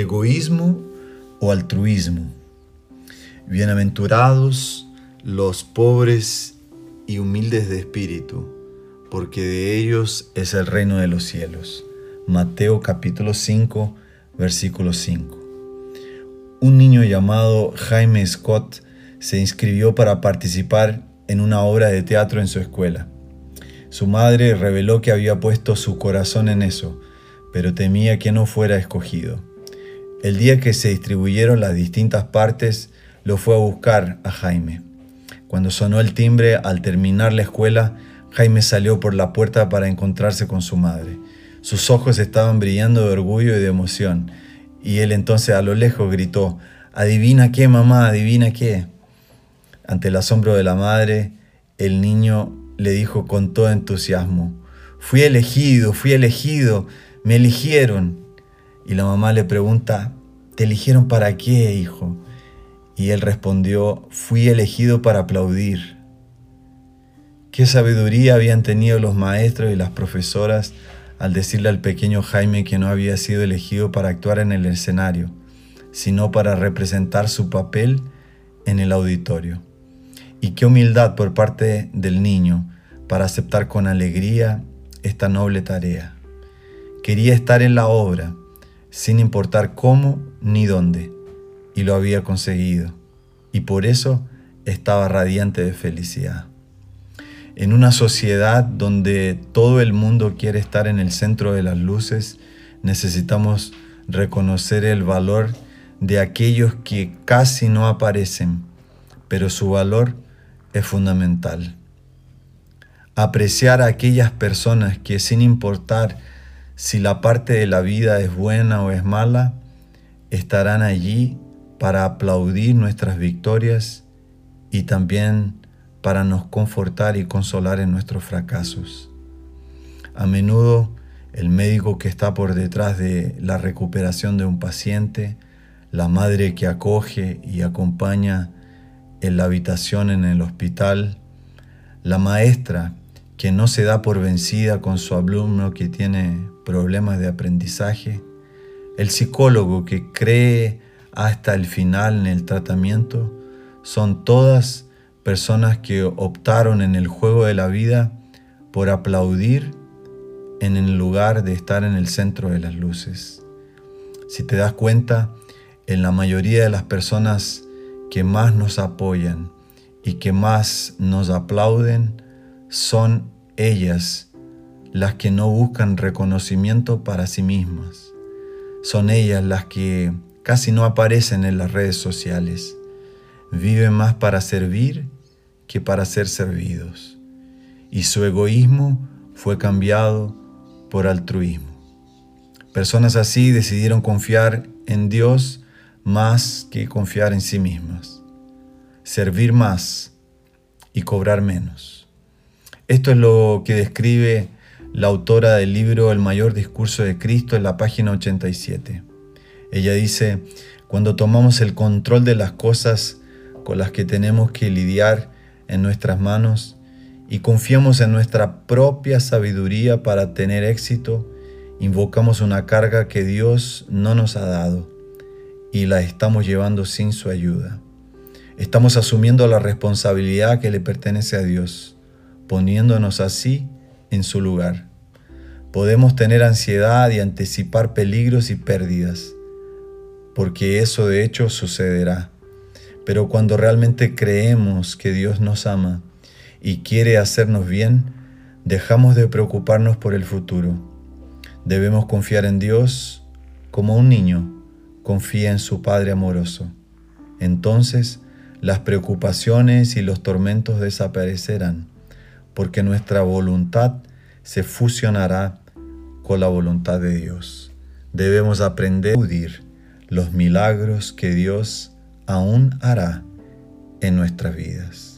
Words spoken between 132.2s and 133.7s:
por detrás de la